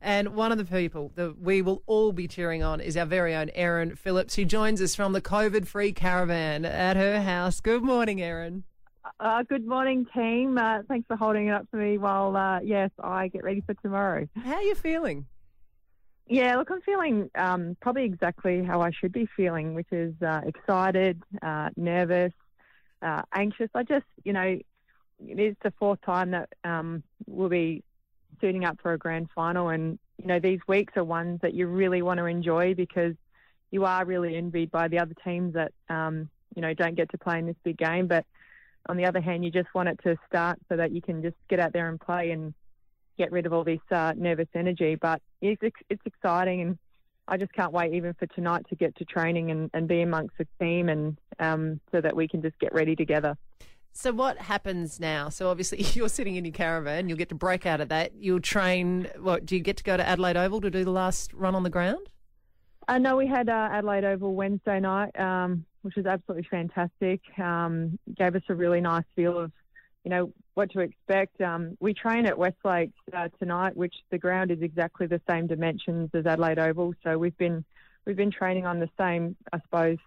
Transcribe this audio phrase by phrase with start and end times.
[0.00, 3.34] And one of the people that we will all be cheering on is our very
[3.34, 7.60] own Erin Phillips, who joins us from the COVID free caravan at her house.
[7.60, 8.64] Good morning, Erin.
[9.18, 10.56] Uh, good morning, team.
[10.58, 13.74] Uh, thanks for holding it up for me while, uh, yes, I get ready for
[13.74, 14.28] tomorrow.
[14.36, 15.26] How are you feeling?
[16.26, 20.42] Yeah, look, I'm feeling um, probably exactly how I should be feeling, which is uh,
[20.46, 22.34] excited, uh, nervous,
[23.00, 23.70] uh, anxious.
[23.74, 24.58] I just, you know,
[25.26, 27.82] it is the fourth time that um, we'll be
[28.40, 31.66] suiting up for a grand final, and you know, these weeks are ones that you
[31.66, 33.14] really want to enjoy because
[33.70, 37.18] you are really envied by the other teams that um, you know don't get to
[37.18, 38.24] play in this big game, but
[38.88, 41.36] on the other hand, you just want it to start so that you can just
[41.48, 42.54] get out there and play and
[43.18, 44.94] get rid of all this uh, nervous energy.
[44.94, 46.78] But it's, it's exciting, and
[47.26, 50.38] I just can't wait even for tonight to get to training and, and be amongst
[50.38, 53.36] the team, and um, so that we can just get ready together.
[53.92, 55.28] So what happens now?
[55.28, 57.08] So obviously you're sitting in your caravan.
[57.08, 58.12] You'll get to break out of that.
[58.14, 59.08] You'll train.
[59.18, 61.62] What do you get to go to Adelaide Oval to do the last run on
[61.62, 62.08] the ground?
[62.86, 65.18] I uh, know we had uh, Adelaide Oval Wednesday night.
[65.18, 67.20] Um, which was absolutely fantastic.
[67.38, 69.52] Um, gave us a really nice feel of,
[70.04, 71.40] you know, what to expect.
[71.40, 76.10] Um, we train at Westlake uh, tonight, which the ground is exactly the same dimensions
[76.14, 76.94] as Adelaide Oval.
[77.04, 77.64] So we've been
[78.04, 79.98] we've been training on the same, I suppose,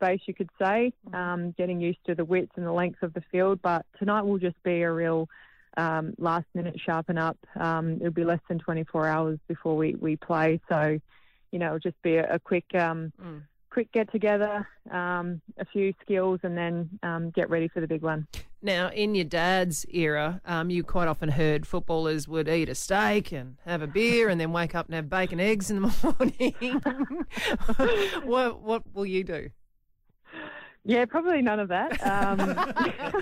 [0.00, 3.22] space you could say, um, getting used to the width and the length of the
[3.32, 3.60] field.
[3.62, 5.28] But tonight will just be a real
[5.76, 7.38] um, last minute sharpen up.
[7.56, 10.60] Um, it'll be less than 24 hours before we, we play.
[10.68, 10.98] So,
[11.52, 15.64] you know, it'll just be a, a quick um, mm quick get together, um, a
[15.64, 18.26] few skills, and then um, get ready for the big one.
[18.62, 23.32] Now, in your dad's era, um, you quite often heard footballers would eat a steak
[23.32, 26.82] and have a beer and then wake up and have bacon eggs in the morning.
[28.24, 29.50] what, what will you do?
[30.84, 32.04] Yeah, probably none of that.
[32.06, 32.38] Um,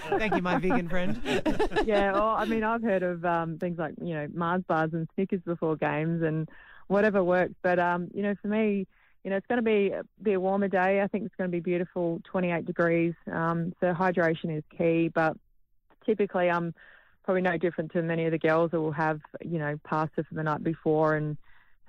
[0.18, 1.20] Thank you, my vegan friend.
[1.84, 5.08] yeah, well, I mean, I've heard of um, things like you know Mars bars and
[5.14, 6.48] Snickers before games and
[6.86, 7.54] whatever works.
[7.62, 8.86] But um, you know, for me,
[9.24, 9.92] you know, it's going to be
[10.22, 11.02] be a warmer day.
[11.02, 13.14] I think it's going to be beautiful, 28 degrees.
[13.30, 15.36] Um, so hydration is key, but
[16.06, 16.74] typically I'm
[17.24, 20.34] probably no different to many of the girls that will have, you know, pasta for
[20.34, 21.36] the night before and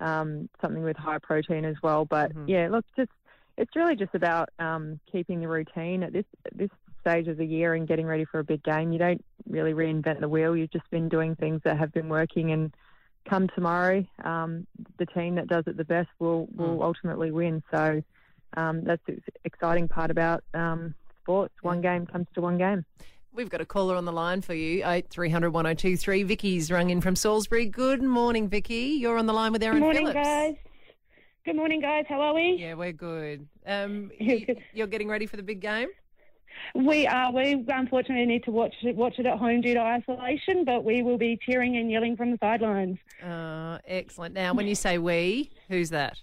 [0.00, 2.04] um, something with high protein as well.
[2.04, 2.48] But mm-hmm.
[2.48, 3.10] yeah, look, just
[3.60, 7.46] it's really just about um, keeping the routine at this at this stage of the
[7.46, 8.92] year and getting ready for a big game.
[8.92, 10.56] You don't really reinvent the wheel.
[10.56, 12.74] You've just been doing things that have been working and
[13.28, 14.66] come tomorrow, um,
[14.98, 16.82] the team that does it the best will will mm.
[16.82, 17.62] ultimately win.
[17.70, 18.02] So
[18.56, 21.54] um, that's the exciting part about um, sports.
[21.62, 22.84] One game comes to one game.
[23.32, 25.74] We've got a caller on the line for you, eight three hundred one zero oh
[25.74, 26.22] two three.
[26.22, 27.66] Vicky's rung in from Salisbury.
[27.66, 28.96] Good morning, Vicky.
[28.98, 30.28] You're on the line with Erin Good morning, Phillips.
[30.28, 30.56] guys.
[31.50, 32.04] Good morning, guys.
[32.08, 32.58] How are we?
[32.60, 33.48] Yeah, we're good.
[33.66, 34.12] Um,
[34.72, 35.88] you're getting ready for the big game.
[36.76, 37.32] We are.
[37.32, 41.02] We unfortunately need to watch it, watch it at home due to isolation, but we
[41.02, 42.98] will be cheering and yelling from the sidelines.
[43.20, 44.32] Uh, excellent.
[44.32, 46.20] Now, when you say we, who's that?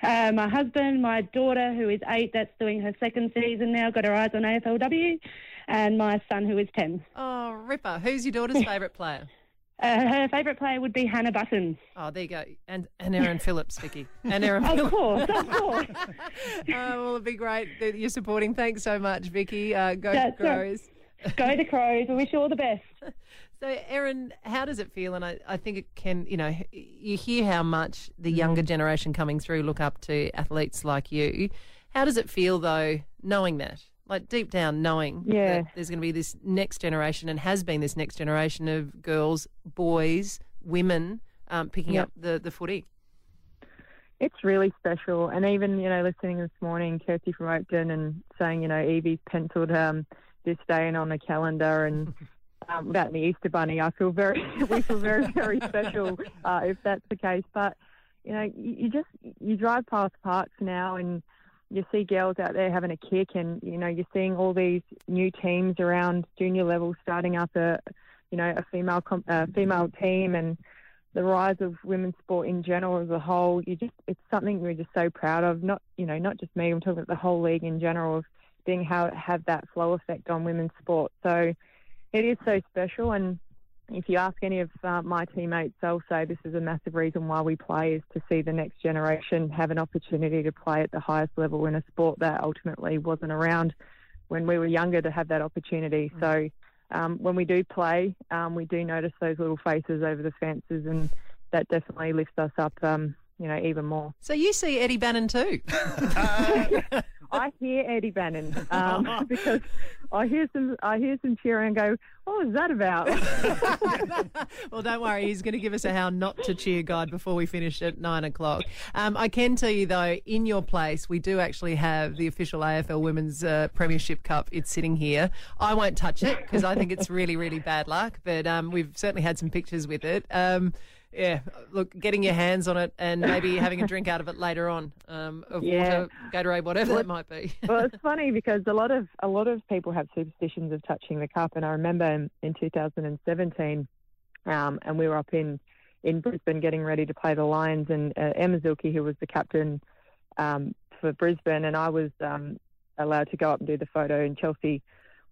[0.00, 4.04] Uh, my husband, my daughter, who is eight, that's doing her second season now, got
[4.04, 5.18] her eyes on AFLW,
[5.66, 7.04] and my son, who is 10.
[7.16, 7.98] Oh, Ripper.
[7.98, 9.26] Who's your daughter's favourite player?
[9.80, 11.78] Uh, her favourite player would be Hannah Button.
[11.96, 12.44] Oh, there you go.
[12.66, 14.06] And and Erin Phillips, Vicky.
[14.24, 14.90] And Erin Of Phillips.
[14.90, 15.86] course, of course.
[15.96, 18.54] oh, well, it'd be great that you're supporting.
[18.54, 19.74] Thanks so much, Vicky.
[19.74, 20.82] Uh, go That's Crows.
[21.36, 22.06] Go the Crows.
[22.08, 22.82] We wish you all the best.
[23.60, 25.14] So, Erin, how does it feel?
[25.14, 29.12] And I, I think it can, you know, you hear how much the younger generation
[29.12, 31.50] coming through look up to athletes like you.
[31.90, 33.82] How does it feel, though, knowing that?
[34.08, 35.62] Like deep down knowing yeah.
[35.62, 39.02] that there's going to be this next generation and has been this next generation of
[39.02, 42.04] girls, boys, women um, picking yep.
[42.04, 42.86] up the, the footy.
[44.20, 45.28] It's really special.
[45.28, 49.20] And even, you know, listening this morning, Kirsty from Oakden and saying, you know, Evie's
[49.30, 50.06] penciled um,
[50.44, 52.12] this day in on the calendar and
[52.68, 56.78] um, about the Easter Bunny, I feel very, we feel very, very special uh, if
[56.82, 57.44] that's the case.
[57.52, 57.76] But,
[58.24, 59.08] you know, you, you just,
[59.40, 61.22] you drive past parks now and,
[61.70, 64.82] you see girls out there having a kick, and you know you're seeing all these
[65.06, 67.78] new teams around junior level starting up a,
[68.30, 69.02] you know, a female
[69.54, 70.56] female team, and
[71.14, 73.62] the rise of women's sport in general as a whole.
[73.62, 75.62] You just it's something we're just so proud of.
[75.62, 76.70] Not you know not just me.
[76.70, 78.24] I'm talking about the whole league in general of
[78.64, 81.12] being how have that flow effect on women's sport.
[81.22, 81.54] So
[82.12, 83.38] it is so special, and
[83.90, 87.26] if you ask any of uh, my teammates, they'll say this is a massive reason
[87.26, 90.90] why we play is to see the next generation have an opportunity to play at
[90.90, 93.74] the highest level in a sport that ultimately wasn't around
[94.28, 96.12] when we were younger to have that opportunity.
[96.16, 96.20] Mm.
[96.20, 96.50] So
[96.98, 100.86] um, when we do play, um, we do notice those little faces over the fences,
[100.86, 101.08] and
[101.50, 102.72] that definitely lifts us up.
[102.82, 104.12] Um, you know, even more.
[104.20, 105.60] So you see Eddie Bannon too?
[107.30, 109.60] I hear Eddie Bannon um, because
[110.10, 113.08] I hear some I hear some cheering and go, what was that about?
[114.70, 115.26] well, don't worry.
[115.26, 117.98] He's going to give us a how not to cheer guide before we finish at
[117.98, 118.64] nine o'clock.
[118.94, 122.60] Um, I can tell you, though, in your place, we do actually have the official
[122.60, 124.48] AFL Women's uh, Premiership Cup.
[124.52, 125.30] It's sitting here.
[125.58, 128.92] I won't touch it because I think it's really, really bad luck, but um, we've
[128.94, 130.24] certainly had some pictures with it.
[131.12, 131.40] Yeah,
[131.72, 134.68] look, getting your hands on it and maybe having a drink out of it later
[134.68, 135.78] on um, of Yeah.
[136.00, 137.52] water, Gatorade, whatever that might be.
[137.66, 141.18] well, it's funny because a lot of a lot of people have superstitions of touching
[141.18, 143.88] the cup, and I remember in, in 2017,
[144.46, 145.58] um, and we were up in
[146.04, 149.26] in Brisbane getting ready to play the Lions, and uh, Emma Zielke, who was the
[149.26, 149.80] captain
[150.36, 152.58] um, for Brisbane, and I was um,
[152.98, 154.24] allowed to go up and do the photo.
[154.24, 154.82] And Chelsea,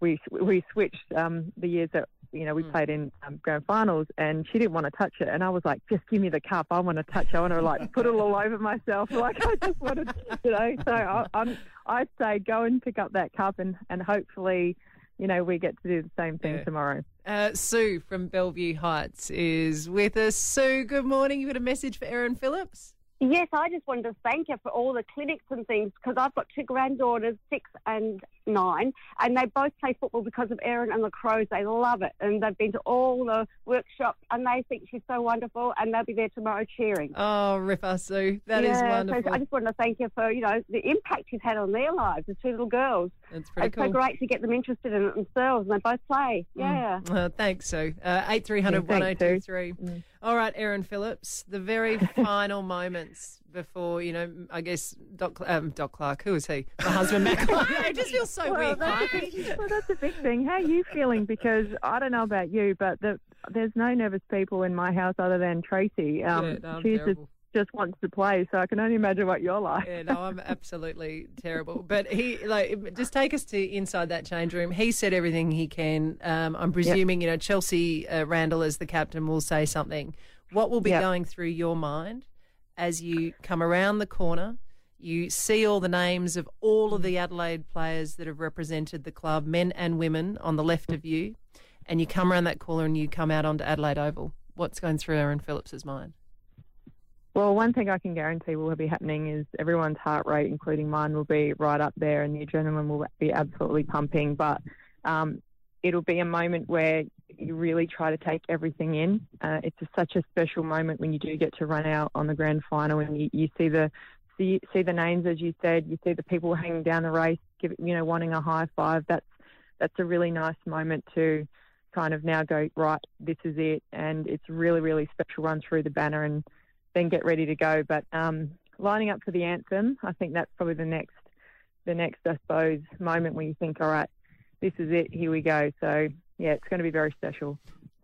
[0.01, 2.73] we we switched um, the years that you know we Mm.
[2.73, 5.63] played in um, grand finals, and she didn't want to touch it, and I was
[5.65, 7.35] like, just give me the cup, I want to touch, it.
[7.35, 10.13] I want to like put it all over myself, like I just wanted,
[10.45, 10.77] you know.
[10.87, 14.77] So I, I'm I'd say go and pick up that cup, and and hopefully.
[15.19, 16.65] You know, we get to do the same thing Yeah.
[16.65, 17.03] tomorrow.
[17.25, 20.37] Uh, Sue from Bellevue Heights is with us.
[20.37, 21.41] Sue, good morning.
[21.41, 22.93] You got a message for Erin Phillips?
[23.19, 26.35] Yes, I just wanted to thank you for all the clinics and things because I've
[26.35, 31.03] got two granddaughters, six and nine, and they both play football because of Erin and
[31.03, 31.47] the Crows.
[31.51, 35.21] They love it, and they've been to all the workshops, and they think she's so
[35.21, 37.13] wonderful, and they'll be there tomorrow cheering.
[37.17, 38.41] Oh, Ripper Sue.
[38.47, 39.23] that is yeah, wonderful.
[39.25, 41.73] So I just wanted to thank you for you know the impact you've had on
[41.73, 43.11] their lives, the two little girls.
[43.33, 43.85] That's pretty cool.
[43.85, 44.03] it's cool.
[44.03, 46.47] so great to get them interested in it themselves, and they both play.
[46.55, 47.01] Yeah.
[47.11, 47.95] Uh, thanks, Sue.
[48.03, 49.73] Uh, 8300 yeah, 1023.
[49.73, 50.03] Mm.
[50.23, 55.71] All right, Erin Phillips, the very final moments before, you know, I guess Doc, um,
[55.71, 56.67] Doc Clarke, who is he?
[56.85, 57.71] My husband, Matt Clarke.
[57.71, 58.79] it just feels so Well, weird.
[58.79, 60.45] that's, a big, well, that's a big thing.
[60.47, 61.25] How are you feeling?
[61.25, 63.19] Because I don't know about you, but the,
[63.51, 66.23] there's no nervous people in my house other than Tracy.
[66.25, 67.21] Um, yeah, just,
[67.55, 69.87] just wants to play, so I can only imagine what you're like.
[69.87, 71.83] Yeah, no, I'm absolutely terrible.
[71.87, 74.71] But he, like, just take us to inside that change room.
[74.73, 76.19] He said everything he can.
[76.23, 80.15] Um, I'm presuming, you know, Chelsea uh, Randall as the captain will say something.
[80.53, 81.01] What will be Yep.
[81.01, 82.27] going through your mind
[82.77, 84.57] as you come around the corner?
[84.99, 89.13] You see all the names of all of the Adelaide players that have represented the
[89.13, 91.35] club, men and women, on the left of you,
[91.87, 94.33] and you come around that corner and you come out onto Adelaide Oval.
[94.55, 96.15] What's going through Erin Phillips's mind?
[97.35, 101.13] Well, one thing I can guarantee will be happening is everyone's heart rate, including mine,
[101.13, 104.35] will be right up there, and the adrenaline will be absolutely pumping.
[104.35, 104.63] But
[105.05, 105.43] um,
[105.83, 107.05] it'll be a moment where
[107.47, 109.27] you really try to take everything in.
[109.41, 112.27] Uh, it's a, such a special moment when you do get to run out on
[112.27, 113.91] the grand final, and you, you see the
[114.37, 115.87] see, see the names as you said.
[115.87, 119.05] You see the people hanging down the race, give, you know, wanting a high five.
[119.09, 119.27] That's
[119.79, 121.47] that's a really nice moment to
[121.95, 123.01] kind of now go right.
[123.21, 125.45] This is it, and it's really really special.
[125.45, 126.45] Run through the banner and
[126.95, 127.83] then get ready to go.
[127.87, 131.15] But um, lining up for the anthem, I think that's probably the next,
[131.85, 134.09] the next, I suppose, moment when you think, all right,
[134.61, 135.71] this is it, here we go.
[135.81, 137.59] So yeah, it's going to be very special.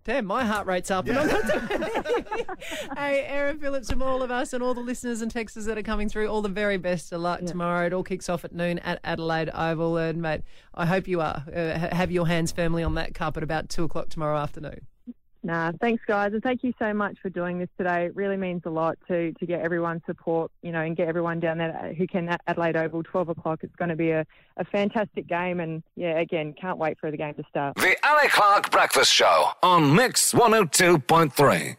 [0.05, 1.07] Damn, my heart rate's up.
[1.07, 1.45] And I'm not
[2.99, 5.83] hey, Erin Phillips, from all of us and all the listeners and texters that are
[5.83, 7.47] coming through, all the very best of luck Yeah.
[7.47, 7.87] tomorrow.
[7.87, 9.97] It all kicks off at noon at Adelaide Oval.
[9.99, 10.41] And, mate,
[10.75, 11.45] I hope you are.
[11.55, 14.81] Uh, have your hands firmly on that cup at about two o'clock tomorrow afternoon.
[15.45, 18.07] Nah, thanks guys, and thank you so much for doing this today.
[18.07, 21.41] It really means a lot to to get everyone's support, you know, and get everyone
[21.41, 23.61] down there who can at Adelaide Oval, twelve o'clock.
[23.63, 24.25] It's going to be a,
[24.57, 27.75] a fantastic game, and yeah, again, can't wait for the game to start.
[27.77, 31.77] The Ali Clarke Breakfast Show on Mix 102.3.